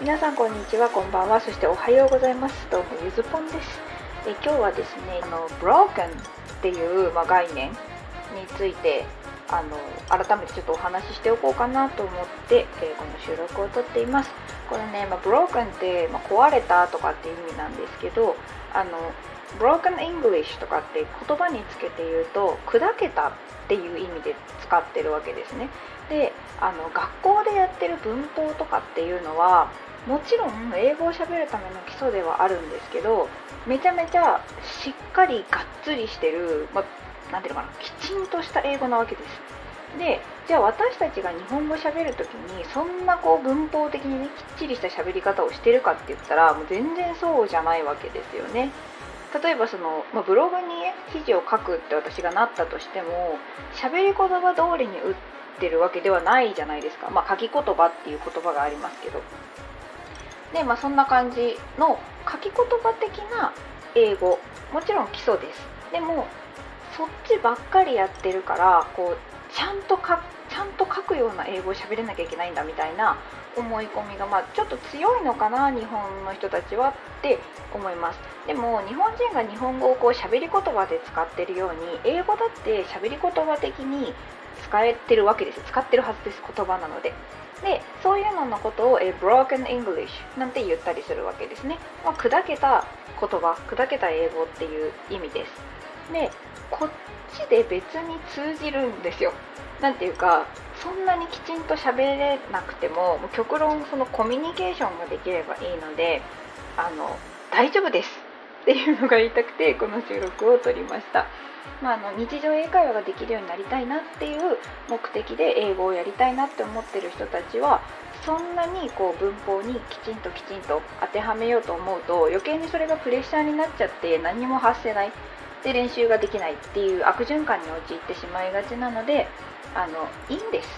[0.00, 1.40] 皆さんこんにちはこんばんは。
[1.40, 3.78] そしておはようございますどうもゆずぽんです。
[4.26, 6.12] え今日はですねあの broken っ
[6.62, 7.76] ていう、まあ、概念に
[8.56, 9.04] ついて
[9.48, 9.76] あの
[10.08, 12.14] 改めてちょっとお話ししておこうかなと思っ
[12.48, 14.30] て、えー、この収録をとっています。
[14.68, 18.36] これね、まあ、broken って、まあ、壊れたとかっていう意味なんですけど
[18.74, 18.90] あの
[19.58, 23.32] broken English とかって言葉につけて言うと砕けたっ
[23.68, 25.68] ていう意味で使ってるわけですね。
[26.08, 29.70] であの学校でやってる文法とかっていうのは
[30.06, 33.28] もちろん英語をしゃべるための基礎ではあるんですけど
[33.66, 36.82] めちゃめちゃしっかりがっつりしてる、ま
[37.32, 39.58] あ、ていうのかなきちんとした英語なわけです。
[39.98, 48.70] でじゃあ私たちが日本語しゃべる時にそんなこう文法的に、ね、きっちりした喋り方をしてるかって言ったらもう全然そうじゃないわけですよね。
[49.42, 50.64] 例えばその、まあ、ブログに、
[51.12, 53.38] 記事を書くって私がなったとしても
[53.74, 55.14] 喋り言葉通りに打っ
[55.60, 59.22] てるわけではないじゃないですか、まあ、書き言葉っていう言葉がありますけど。
[60.52, 61.98] で、まあ、そんな感じの
[62.30, 63.52] 書き言葉的な
[63.94, 64.38] 英語。
[64.72, 65.62] もちろん基礎です。
[65.92, 66.26] でも
[66.96, 73.16] そっちばっかりやってるからこうちゃんとかちゃんと書くような英語を喋れなきゃいけないんだみたいな
[73.56, 77.38] 思い込みが、まあ、ちょっと強いのかな日本の人たちはって
[77.74, 78.18] 思います。
[78.46, 84.14] でも日本人が日本語をこう喋り言葉で使ってるように英語だって喋り言葉的に
[84.62, 85.60] 使えてるわけです。
[85.66, 87.12] 使ってるはずです言葉なので。
[87.62, 92.86] でそういうののことを、え broken English なんて言ったりするわけですね、まあ、砕けた
[93.20, 95.52] 言葉砕けた英語っていう意味です。
[96.12, 96.30] で
[96.70, 96.90] こっ
[97.34, 99.32] ちで別に通じるんですよ
[99.80, 100.46] なんていうか
[100.82, 106.22] そんなにきちんと喋れなくても極論そのコミュニケーションができればいいので
[106.76, 107.16] あの
[107.50, 108.08] 大丈夫です
[108.62, 111.26] っていうのが言いたくてこの収録を撮りました。
[111.82, 117.82] まあ、あの日常英会話ができるようになりたいなっていう目的で英語をやりたいなって思ってる人たちは
[118.24, 125.12] そんなにこう文法にきちんときちんと当てはめようと思うと余計にそれがプレッシャーになっちゃって何も発せない
[125.64, 129.28] で練習ができないっていう悪循環に陥ってしまいがちなので
[129.74, 130.68] あのいいんです。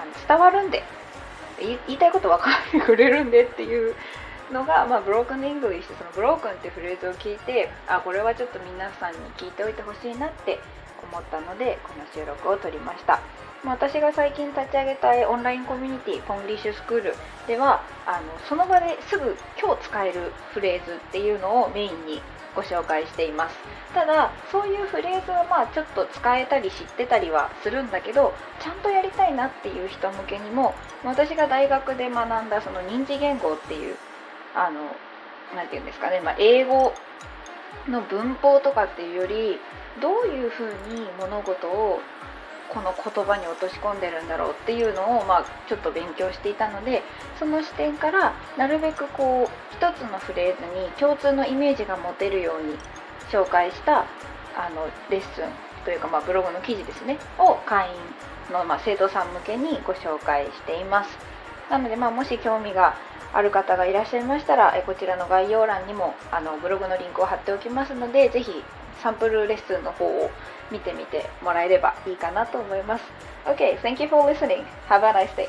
[0.00, 0.82] あの伝わるんで。
[1.60, 3.94] 言いたいこと分かってくれるんでっていう
[4.52, 10.60] のが、まあ、ブロークン・イングリッシュそのブロークンってフレーズを聞いてあこれはちょっと皆さんに聞いておいてほしいなって
[11.02, 13.20] 思ったのでこの収録を撮りました、
[13.64, 17.14] まあ、私が最近立ち上げたいオンラインコミュニティポンリッシュスクール
[17.46, 22.20] ではあのその場ですぐ今日使えるフレーズっていうのをメインに
[22.54, 23.56] ご紹介しています。
[23.94, 33.96] ただそういうフレーズはまあちょっと使えたり知ってたりはするんだけどちゃんとやりたいなっていう人向けにも私が大学で学んだその認知言語っていう
[34.54, 34.80] あの
[35.54, 36.92] 何て言うんですかね、まあ、英語
[37.88, 39.58] の文法とかっていうより
[40.00, 42.00] どういうふうに物事を
[42.72, 47.02] この言葉に落とし込んでるんだろうっていうのを、まあ、ちょっと勉強していたので
[47.38, 52.74] その視点からなるべくこう一つのフレーズに共通のイメージが持てるように
[53.30, 54.00] 紹介した
[54.56, 57.94] あのレッスンというか、まあ、ブログの記事ですねを会員
[58.52, 61.10] の、まあ、生徒さん向けにご紹介しています。
[61.70, 62.96] なので、まあ、もし興味が
[63.32, 68.64] ある方がいらっしゃいましたらこちらの概要欄にもあのブログのリンクを貼っておきますのでぜひ
[69.02, 70.30] サンプルレッスンの方を
[70.70, 73.04] 見てみてもらえればいいかなと思います。
[73.46, 74.64] Okay, thank you for listening.
[74.88, 75.48] Have a nice day.